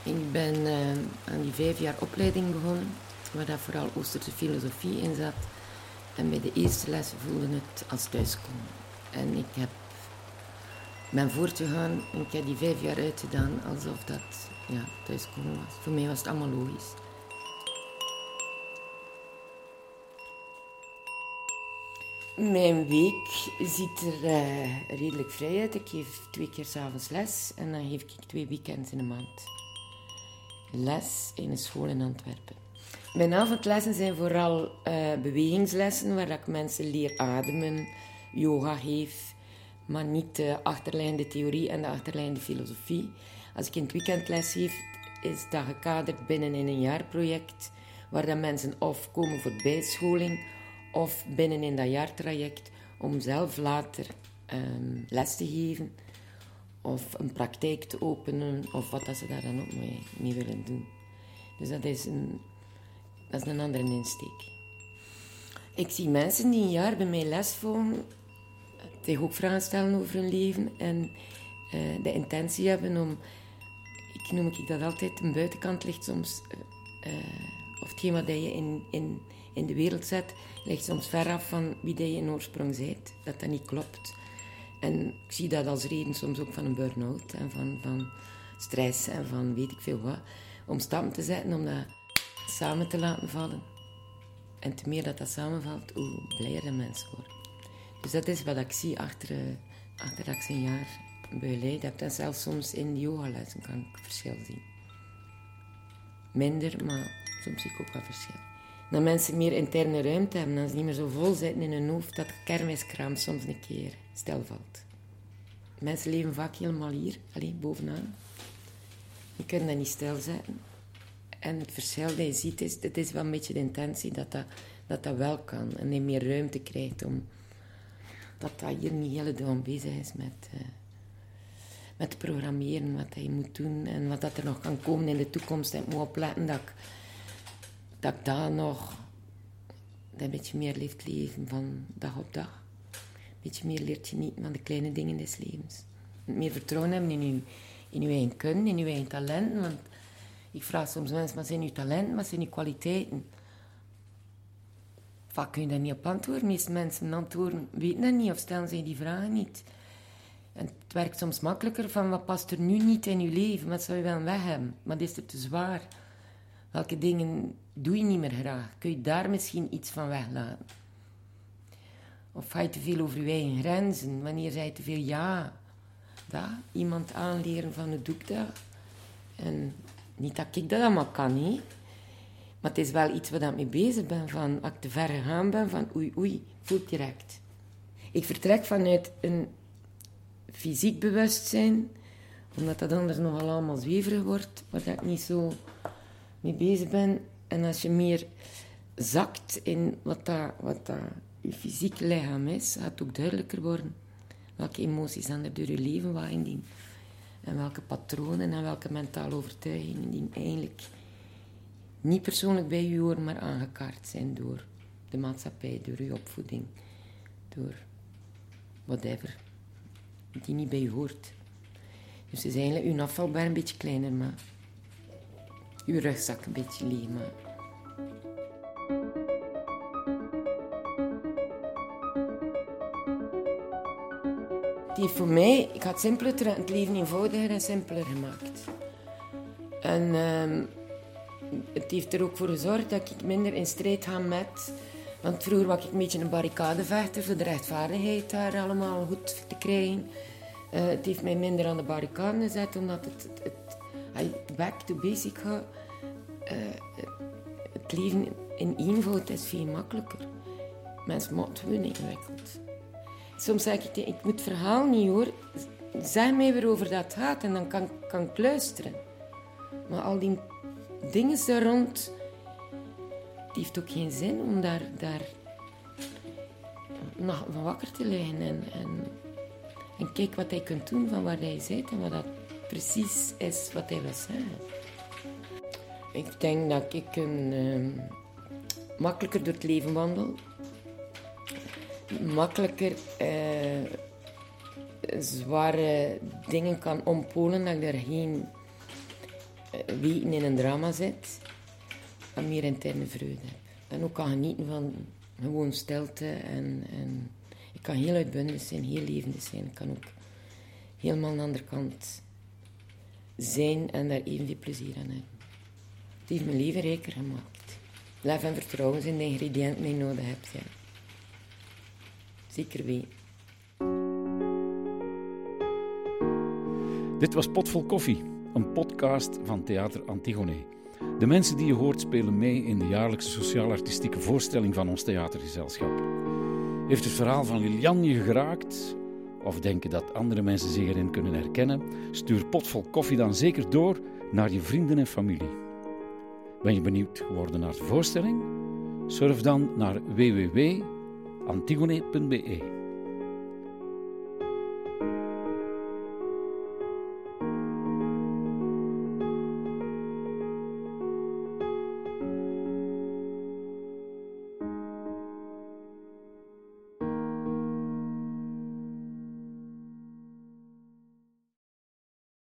Ik 0.06 0.32
ben 0.32 0.54
uh, 0.54 1.32
aan 1.32 1.42
die 1.42 1.52
vijf 1.52 1.78
jaar 1.78 1.94
opleiding 1.98 2.52
begonnen, 2.52 2.88
waar 3.32 3.46
dat 3.46 3.58
vooral 3.58 3.90
Oosterse 3.94 4.30
filosofie 4.30 5.00
in 5.00 5.14
zat. 5.14 5.34
En 6.16 6.30
bij 6.30 6.40
de 6.40 6.52
eerste 6.52 6.90
les 6.90 7.12
voelde 7.26 7.48
het 7.54 7.84
als 7.90 8.04
thuiskomen. 8.04 8.66
En 9.10 9.36
ik 9.36 9.46
heb 9.54 9.68
ben 11.10 11.30
voortgegaan 11.30 12.02
en 12.12 12.20
ik 12.20 12.32
heb 12.32 12.46
die 12.46 12.56
vijf 12.56 12.82
jaar 12.82 12.96
uitgedaan 12.96 13.62
alsof 13.64 14.04
dat 14.04 14.50
ja, 14.68 14.84
thuiskomen 15.04 15.56
was. 15.56 15.74
Voor 15.80 15.92
mij 15.92 16.06
was 16.06 16.18
het 16.18 16.26
allemaal 16.26 16.48
logisch. 16.48 16.92
Mijn 22.36 22.88
week 22.88 23.50
ziet 23.58 24.00
er 24.00 24.24
uh, 24.24 24.88
redelijk 24.88 25.30
vrij 25.30 25.60
uit. 25.60 25.74
Ik 25.74 25.88
geef 25.88 26.20
twee 26.30 26.50
keer 26.50 26.64
s'avonds 26.64 27.08
les 27.08 27.52
en 27.54 27.72
dan 27.72 27.88
geef 27.88 28.02
ik 28.02 28.10
twee 28.26 28.46
weekends 28.46 28.90
in 28.90 28.98
de 28.98 29.04
maand. 29.04 29.65
Les 30.76 31.32
in 31.34 31.50
een 31.50 31.58
school 31.58 31.86
in 31.86 32.02
Antwerpen. 32.02 32.56
Mijn 33.12 33.34
avondlessen 33.34 33.94
zijn 33.94 34.16
vooral 34.16 34.64
uh, 34.64 35.12
bewegingslessen 35.22 36.14
waar 36.14 36.30
ik 36.30 36.46
mensen 36.46 36.90
leer 36.90 37.12
ademen, 37.16 37.88
yoga 38.32 38.74
geef, 38.74 39.34
maar 39.86 40.04
niet 40.04 40.36
de 40.36 40.58
achterlijnde 40.62 41.26
theorie 41.26 41.68
en 41.68 41.82
de 41.82 41.88
achterlijnde 41.88 42.40
filosofie. 42.40 43.10
Als 43.54 43.66
ik 43.66 43.74
in 43.74 43.82
het 43.82 43.92
weekend 43.92 44.28
les 44.28 44.52
geef, 44.52 44.80
is 45.22 45.46
dat 45.50 45.64
gekaderd 45.64 46.26
binnen 46.26 46.54
in 46.54 46.66
een 46.66 46.80
jaarproject 46.80 47.72
waar 48.10 48.26
dan 48.26 48.40
mensen 48.40 48.74
of 48.78 49.12
komen 49.12 49.40
voor 49.40 49.52
bijscholing 49.62 50.40
of 50.92 51.24
binnen 51.36 51.62
in 51.62 51.76
dat 51.76 51.90
jaartraject 51.90 52.70
om 52.98 53.20
zelf 53.20 53.56
later 53.56 54.06
um, 54.54 55.04
les 55.08 55.36
te 55.36 55.46
geven 55.46 55.92
of 56.86 57.18
een 57.18 57.32
praktijk 57.32 57.84
te 57.84 58.00
openen 58.00 58.64
of 58.72 58.90
wat 58.90 59.04
dat 59.04 59.16
ze 59.16 59.26
daar 59.26 59.42
dan 59.42 59.60
ook 59.60 59.72
mee, 60.18 60.34
willen 60.34 60.64
doen. 60.64 60.86
Dus 61.58 61.68
dat 61.68 61.84
is, 61.84 62.04
een, 62.04 62.40
dat 63.30 63.46
is 63.46 63.52
een 63.52 63.60
andere 63.60 63.84
insteek. 63.84 64.54
Ik 65.74 65.90
zie 65.90 66.08
mensen 66.08 66.50
die 66.50 66.62
een 66.62 66.70
jaar 66.70 66.96
bij 66.96 67.06
mij 67.06 67.24
les 67.24 67.54
volgen, 67.54 68.04
zich 69.04 69.20
ook 69.20 69.34
vragen 69.34 69.62
stellen 69.62 70.00
over 70.00 70.14
hun 70.14 70.28
leven 70.28 70.72
en 70.78 71.10
uh, 71.74 72.02
de 72.02 72.12
intentie 72.12 72.68
hebben 72.68 72.96
om, 72.96 73.18
ik 74.12 74.32
noem 74.32 74.46
ik 74.46 74.66
dat 74.66 74.82
altijd, 74.82 75.20
een 75.20 75.32
buitenkant 75.32 75.84
ligt 75.84 76.04
soms, 76.04 76.42
uh, 77.06 77.12
of 77.82 77.90
hetgeen 77.90 78.12
wat 78.12 78.26
je 78.26 78.52
in, 78.52 78.82
in, 78.90 79.20
in 79.52 79.66
de 79.66 79.74
wereld 79.74 80.04
zet, 80.04 80.34
ligt 80.64 80.84
soms 80.84 81.08
ver 81.08 81.28
af 81.28 81.48
van 81.48 81.74
wie 81.82 81.94
dat 81.94 82.06
je 82.06 82.16
in 82.16 82.30
oorsprong 82.30 82.76
bent. 82.76 83.12
Dat 83.24 83.40
dat 83.40 83.48
niet 83.48 83.64
klopt. 83.64 84.14
En 84.80 85.06
ik 85.06 85.32
zie 85.32 85.48
dat 85.48 85.66
als 85.66 85.84
reden 85.84 86.14
soms 86.14 86.38
ook 86.38 86.52
van 86.52 86.64
een 86.64 86.74
burn-out 86.74 87.32
en 87.32 87.50
van, 87.50 87.78
van 87.82 88.10
stress 88.58 89.08
en 89.08 89.26
van 89.26 89.54
weet 89.54 89.70
ik 89.70 89.80
veel 89.80 90.00
wat. 90.00 90.18
Om 90.66 90.78
stappen 90.78 91.12
te 91.12 91.22
zetten, 91.22 91.52
om 91.52 91.64
dat 91.64 91.86
samen 92.48 92.88
te 92.88 92.98
laten 92.98 93.28
vallen. 93.28 93.62
En 94.60 94.74
te 94.74 94.88
meer 94.88 95.02
dat 95.02 95.18
dat 95.18 95.28
samenvalt, 95.28 95.90
hoe 95.90 96.26
blijer 96.36 96.62
de 96.62 96.70
mensen 96.70 97.08
worden. 97.10 97.32
Dus 98.00 98.10
dat 98.10 98.28
is 98.28 98.44
wat 98.44 98.56
ik 98.56 98.72
zie 98.72 98.98
achter, 98.98 99.30
uh, 99.30 99.38
achter 99.96 100.24
dat 100.24 100.34
ik 100.34 100.48
een 100.48 100.62
jaar 100.62 100.88
begeleid 101.30 101.82
heb. 101.82 102.00
En 102.00 102.10
zelfs 102.10 102.42
soms 102.42 102.74
in 102.74 102.94
de 102.94 103.00
yogalessen 103.00 103.60
kan 103.60 103.78
ik 103.78 103.98
verschil 104.02 104.36
zien. 104.46 104.62
Minder, 106.32 106.84
maar 106.84 107.10
soms 107.44 107.62
zie 107.62 107.70
ik 107.70 107.80
ook 107.80 107.92
wel 107.92 108.02
verschil. 108.02 108.55
Dat 108.90 109.02
mensen 109.02 109.36
meer 109.36 109.52
interne 109.52 110.02
ruimte 110.02 110.38
hebben, 110.38 110.56
dat 110.56 110.70
ze 110.70 110.76
niet 110.76 110.84
meer 110.84 110.94
zo 110.94 111.08
vol 111.08 111.34
zitten 111.34 111.62
in 111.62 111.72
hun 111.72 111.88
hoofd, 111.88 112.16
dat 112.16 112.26
kermiskraam 112.44 113.16
soms 113.16 113.44
een 113.44 113.60
keer 113.68 113.94
stilvalt. 114.14 114.84
Mensen 115.78 116.10
leven 116.10 116.34
vaak 116.34 116.56
helemaal 116.56 116.90
hier, 116.90 117.16
alleen 117.32 117.58
bovenaan. 117.60 118.14
Je 119.36 119.44
kunt 119.46 119.66
dat 119.66 119.76
niet 119.76 119.88
stilzetten. 119.88 120.60
En 121.38 121.58
het 121.58 121.72
verschil 121.72 122.06
dat 122.06 122.26
je 122.26 122.32
ziet, 122.32 122.60
is, 122.60 122.76
het 122.80 122.96
is 122.96 123.12
wel 123.12 123.24
een 123.24 123.30
beetje 123.30 123.52
de 123.52 123.58
intentie 123.58 124.12
dat 124.12 124.32
dat, 124.32 124.44
dat, 124.86 125.02
dat 125.02 125.16
wel 125.16 125.38
kan. 125.38 125.76
En 125.76 125.92
je 125.92 126.00
meer 126.00 126.28
ruimte 126.28 126.58
krijgt 126.58 127.04
om, 127.04 127.26
dat 128.38 128.60
dat 128.60 128.76
hier 128.78 128.92
niet 128.92 129.16
hele 129.16 129.32
dag 129.32 129.62
bezig 129.62 129.92
is 129.92 130.12
met, 130.14 130.48
uh, 130.54 130.60
met 131.96 132.18
programmeren, 132.18 132.96
wat 132.96 133.14
je 133.14 133.30
moet 133.30 133.56
doen 133.56 133.86
en 133.86 134.08
wat 134.08 134.20
dat 134.20 134.36
er 134.36 134.44
nog 134.44 134.60
kan 134.60 134.80
komen 134.80 135.08
in 135.08 135.16
de 135.16 135.30
toekomst. 135.30 135.74
En 135.74 135.80
ik 135.80 135.86
moet 135.86 136.00
opletten 136.00 136.46
dat 136.46 136.56
ik, 136.56 136.72
dat 138.06 138.14
ik 138.14 138.24
daar 138.24 138.50
nog 138.50 138.98
een 140.16 140.30
beetje 140.30 140.58
meer 140.58 140.76
leeft 140.76 141.06
leven 141.06 141.48
van 141.48 141.86
dag 141.94 142.16
op 142.16 142.34
dag. 142.34 142.62
Een 142.90 143.42
beetje 143.42 143.66
meer 143.66 143.80
leert 143.80 144.08
je 144.08 144.16
niet 144.16 144.32
van 144.40 144.52
de 144.52 144.58
kleine 144.58 144.92
dingen 144.92 145.16
des 145.16 145.36
levens. 145.36 145.84
Meer 146.24 146.50
vertrouwen 146.50 146.92
hebben 146.92 147.10
in 147.10 147.34
je, 147.34 147.40
in 147.90 148.02
je 148.02 148.08
eigen 148.08 148.36
kunnen, 148.36 148.66
in 148.66 148.78
je 148.78 148.84
eigen 148.84 149.06
talenten. 149.06 149.60
Want 149.60 149.78
ik 150.50 150.62
vraag 150.62 150.88
soms 150.88 151.10
mensen, 151.10 151.36
wat 151.36 151.46
zijn 151.46 151.62
uw 151.62 151.72
talenten, 151.72 152.16
wat 152.16 152.26
zijn 152.26 152.40
uw 152.40 152.48
kwaliteiten? 152.48 153.24
Vaak 155.26 155.52
kun 155.52 155.62
je 155.62 155.68
daar 155.68 155.78
niet 155.78 155.92
op 155.92 156.06
antwoorden. 156.06 156.42
De 156.42 156.48
meeste 156.48 156.72
mensen 156.72 157.12
antwoorden 157.12 157.68
weten 157.70 158.00
dat 158.00 158.12
niet 158.12 158.30
of 158.30 158.38
stellen 158.38 158.68
zich 158.68 158.84
die 158.84 158.96
vragen 158.96 159.32
niet. 159.32 159.62
En 160.52 160.66
het 160.66 160.92
werkt 160.92 161.18
soms 161.18 161.40
makkelijker 161.40 161.90
van 161.90 162.10
wat 162.10 162.24
past 162.24 162.50
er 162.50 162.60
nu 162.60 162.78
niet 162.78 163.06
in 163.06 163.20
je 163.20 163.30
leven, 163.30 163.68
wat 163.68 163.82
zou 163.82 163.98
je 163.98 164.04
wel 164.04 164.22
weg 164.22 164.42
hebben, 164.42 164.74
wat 164.82 165.00
is 165.00 165.12
te 165.12 165.22
zwaar? 165.26 165.88
Welke 166.76 166.98
dingen 166.98 167.54
doe 167.72 167.96
je 167.96 168.02
niet 168.02 168.18
meer 168.18 168.30
graag? 168.30 168.68
Kun 168.78 168.90
je 168.90 169.00
daar 169.00 169.30
misschien 169.30 169.74
iets 169.74 169.90
van 169.90 170.08
weglaten? 170.08 170.66
Of 172.32 172.50
ga 172.50 172.60
je 172.60 172.68
te 172.68 172.80
veel 172.80 173.00
over 173.00 173.22
je 173.22 173.30
eigen 173.30 173.58
grenzen? 173.58 174.22
Wanneer 174.22 174.50
zei 174.50 174.64
je 174.64 174.72
te 174.72 174.82
veel 174.82 174.98
ja? 174.98 175.52
Dat, 176.26 176.48
iemand 176.72 177.12
aanleren 177.12 177.72
van 177.72 177.90
het 177.90 178.04
doek 178.04 178.26
dat. 178.26 178.46
En 179.36 179.74
niet 180.16 180.36
dat 180.36 180.46
ik 180.52 180.68
dat 180.68 180.80
allemaal 180.80 181.06
kan, 181.06 181.34
niet. 181.34 181.60
Maar 182.60 182.70
het 182.70 182.78
is 182.78 182.90
wel 182.90 183.14
iets 183.14 183.30
waar 183.30 183.42
ik 183.42 183.54
mee 183.54 183.66
bezig 183.66 184.06
ben. 184.06 184.28
Van, 184.28 184.58
als 184.62 184.72
ik 184.72 184.80
te 184.80 184.90
ver 184.90 185.08
gegaan 185.08 185.50
ben, 185.50 185.70
van 185.70 185.88
oei, 185.96 186.12
oei, 186.18 186.44
voelt 186.62 186.88
direct. 186.88 187.40
Ik 188.12 188.24
vertrek 188.24 188.64
vanuit 188.64 189.12
een 189.20 189.48
fysiek 190.52 191.00
bewustzijn, 191.00 191.90
omdat 192.58 192.78
dat 192.78 192.92
anders 192.92 193.18
nogal 193.18 193.50
allemaal 193.50 193.76
zweverig 193.76 194.22
wordt, 194.22 194.64
waar 194.70 194.86
ik 194.86 195.02
niet 195.02 195.20
zo 195.20 195.52
mee 196.46 196.54
bezig 196.54 196.88
ben. 196.88 197.20
En 197.46 197.64
als 197.64 197.82
je 197.82 197.90
meer 197.90 198.26
zakt 198.94 199.60
in 199.62 199.94
wat 200.02 200.26
dat, 200.26 200.52
wat 200.60 200.86
dat 200.86 200.98
je 201.40 201.52
fysiek 201.52 202.00
lichaam 202.00 202.48
is, 202.48 202.76
gaat 202.78 202.90
het 202.90 203.02
ook 203.02 203.14
duidelijker 203.14 203.60
worden 203.60 203.94
welke 204.56 204.82
emoties 204.82 205.28
er 205.28 205.54
door 205.54 205.70
je 205.70 205.78
leven 205.78 206.42
die, 206.42 206.62
en 207.40 207.56
welke 207.56 207.80
patronen 207.80 208.52
en 208.52 208.62
welke 208.62 208.92
mentale 208.92 209.34
overtuigingen 209.34 210.10
die 210.10 210.28
eigenlijk 210.32 210.82
niet 212.00 212.22
persoonlijk 212.22 212.68
bij 212.68 212.88
u 212.88 213.00
horen, 213.00 213.24
maar 213.24 213.38
aangekaart 213.38 214.06
zijn 214.06 214.34
door 214.34 214.64
de 215.10 215.18
maatschappij, 215.18 215.80
door 215.84 215.96
uw 215.98 216.14
opvoeding, 216.14 216.64
door 217.48 217.74
whatever, 218.84 219.36
die 220.44 220.54
niet 220.54 220.68
bij 220.68 220.82
u 220.82 220.90
hoort. 220.90 221.32
Dus 222.30 222.44
is 222.44 222.54
eigenlijk 222.54 222.84
uw 222.84 223.00
afvalbaar 223.00 223.46
een 223.46 223.52
beetje 223.52 223.76
kleiner, 223.76 224.12
maar 224.12 224.34
uw 225.86 226.00
rugzak 226.00 226.46
een 226.46 226.52
beetje 226.52 226.86
leeg 226.86 227.08
maar. 227.08 227.54
Die 234.94 235.08
voor 235.08 235.26
mij, 235.28 235.68
ik 235.72 235.82
had 235.82 236.00
simpeler, 236.00 236.56
het 236.56 236.68
leven 236.68 236.96
eenvoudiger 236.96 237.50
en 237.50 237.60
simpeler 237.60 238.04
gemaakt. 238.04 238.64
En 239.80 240.14
ehm, 240.14 240.62
het 241.72 241.90
heeft 241.90 242.14
er 242.14 242.22
ook 242.22 242.36
voor 242.36 242.48
gezorgd 242.48 242.90
dat 242.90 243.10
ik 243.10 243.24
minder 243.24 243.54
in 243.54 243.66
strijd 243.66 244.04
ga 244.04 244.18
met... 244.18 244.72
Want 245.22 245.42
vroeger 245.42 245.66
was 245.66 245.84
ik 245.84 245.92
een 245.92 245.98
beetje 245.98 246.18
een 246.18 246.30
barricadevechter 246.30 247.22
voor 247.22 247.36
de 247.36 247.44
rechtvaardigheid 247.44 248.30
daar 248.30 248.58
allemaal 248.58 249.06
goed 249.06 249.48
te 249.48 249.54
krijgen. 249.58 250.10
Uh, 250.74 250.86
het 250.86 251.06
heeft 251.06 251.22
mij 251.22 251.34
minder 251.34 251.66
aan 251.66 251.76
de 251.76 251.82
barricade 251.82 252.40
gezet, 252.40 252.76
omdat 252.76 253.04
het 253.04 253.28
back 254.56 254.80
to 254.80 254.94
basic 254.94 255.38
gaat. 255.38 255.64
het 257.72 257.92
leven 257.92 258.28
in 258.56 258.74
eenvoud 258.78 259.30
is 259.30 259.46
veel 259.46 259.64
makkelijker. 259.64 260.18
Mensen 261.06 261.34
maken 261.34 261.52
het 261.52 261.84
ingewikkeld. 261.84 262.60
Soms 263.36 263.62
zeg 263.62 263.84
ik, 263.84 263.96
ik 263.96 264.22
moet 264.22 264.32
het 264.32 264.42
verhaal 264.42 264.86
niet 264.86 265.08
hoor. 265.08 265.26
Zeg 266.02 266.32
mij 266.32 266.52
waarover 266.52 266.88
dat 266.88 267.14
gaat 267.14 267.44
en 267.44 267.52
dan 267.52 267.68
kan, 267.68 267.88
kan 268.08 268.22
ik 268.22 268.38
luisteren. 268.38 268.92
Maar 269.88 270.00
al 270.00 270.18
die 270.18 270.38
dingen 271.12 271.38
daar 271.46 271.62
rond, 271.62 272.12
die 273.52 273.62
heeft 273.62 273.78
ook 273.78 273.90
geen 273.90 274.10
zin 274.10 274.40
om 274.40 274.60
daar, 274.60 274.82
daar 274.98 275.20
van 277.52 277.62
wakker 277.62 277.90
te 277.90 278.04
liggen. 278.04 278.40
En, 278.40 278.64
en, 278.72 279.06
en 279.98 280.12
kijk 280.12 280.34
wat 280.34 280.50
hij 280.50 280.60
kunt 280.60 280.88
doen 280.88 281.08
van 281.08 281.22
waar 281.22 281.38
hij 281.38 281.58
zit 281.60 281.90
en 281.90 282.00
wat 282.00 282.10
dat 282.10 282.24
precies 282.68 283.34
is 283.38 283.70
wat 283.72 283.90
hij 283.90 284.02
wil 284.02 284.12
zeggen. 284.12 284.58
Ik 286.12 286.40
denk 286.40 286.70
dat 286.70 286.94
ik 286.94 287.16
een, 287.16 287.52
uh, 287.52 288.02
makkelijker 288.98 289.44
door 289.44 289.54
het 289.54 289.62
leven 289.62 289.92
wandel. 289.92 290.34
Makkelijker 292.34 292.92
uh, 293.22 293.90
zware 295.18 296.18
dingen 296.48 296.78
kan 296.78 297.04
ompolen, 297.04 297.64
dat 297.64 297.74
ik 297.74 297.82
er 297.82 297.98
geen 297.98 298.44
uh, 299.74 299.94
weten 300.00 300.32
in 300.32 300.44
een 300.44 300.56
drama 300.56 300.92
zit. 300.92 301.38
En 302.34 302.48
meer 302.48 302.64
interne 302.64 303.06
vreugde 303.06 303.46
heb. 303.46 303.58
En 303.88 304.04
ook 304.04 304.14
kan 304.14 304.28
genieten 304.28 304.66
van 304.66 304.94
gewoon 305.40 305.72
stilte. 305.72 306.28
En, 306.28 306.84
en 306.90 307.30
ik 307.72 307.82
kan 307.82 307.94
heel 307.94 308.14
uitbundig 308.14 308.60
zijn, 308.60 308.84
heel 308.84 309.02
levendig 309.02 309.42
zijn. 309.42 309.64
Ik 309.64 309.74
kan 309.74 309.90
ook 309.90 310.04
helemaal 310.96 311.30
aan 311.30 311.36
de 311.36 311.42
andere 311.42 311.64
kant 311.64 312.22
zijn 313.36 313.90
en 313.90 314.08
daar 314.08 314.22
evenveel 314.22 314.56
plezier 314.60 314.94
aan 314.96 315.10
hebben. 315.10 315.34
Het 316.20 316.28
heeft 316.28 316.44
mijn 316.44 316.56
leven 316.56 316.80
rijker 316.80 317.12
gemaakt. 317.12 317.78
Lef 318.20 318.44
en 318.44 318.54
vertrouwen 318.54 319.02
zijn 319.02 319.18
de 319.18 319.24
ingrediënten 319.24 319.82
die 319.82 319.96
je 319.96 320.04
nodig 320.04 320.24
hebt. 320.26 320.48
Ja. 320.52 320.60
Zeker 322.48 322.84
weten. 322.84 323.08
Dit 327.18 327.34
was 327.34 327.48
Potvol 327.48 327.84
Koffie, 327.84 328.22
een 328.54 328.72
podcast 328.72 329.38
van 329.44 329.64
Theater 329.64 330.02
Antigone. 330.04 330.64
De 331.18 331.26
mensen 331.26 331.56
die 331.56 331.66
je 331.66 331.74
hoort 331.74 332.00
spelen 332.00 332.38
mee 332.38 332.64
in 332.64 332.78
de 332.78 332.88
jaarlijkse 332.88 333.30
sociaal-artistieke 333.30 334.20
voorstelling 334.20 334.74
van 334.74 334.88
ons 334.88 335.02
theatergezelschap. 335.02 336.02
Heeft 336.88 337.04
het 337.04 337.12
verhaal 337.12 337.44
van 337.44 337.58
Lilian 337.58 338.04
je 338.04 338.22
geraakt? 338.22 338.96
Of 339.46 339.60
denken 339.60 339.90
dat 339.90 340.14
andere 340.14 340.42
mensen 340.42 340.70
zich 340.70 340.88
erin 340.88 341.10
kunnen 341.10 341.34
herkennen? 341.34 341.82
Stuur 342.10 342.46
Potvol 342.46 342.84
Koffie 342.90 343.16
dan 343.16 343.34
zeker 343.34 343.70
door 343.70 344.00
naar 344.32 344.52
je 344.52 344.60
vrienden 344.60 344.98
en 344.98 345.06
familie. 345.06 345.50
Ben 346.62 346.74
je 346.74 346.80
benieuwd 346.80 347.22
geworden 347.26 347.60
naar 347.60 347.72
de 347.72 347.84
voorstelling? 347.84 348.42
Surf 349.06 349.40
dan 349.40 349.70
naar 349.76 350.00
www.antigone.be. 350.14 352.58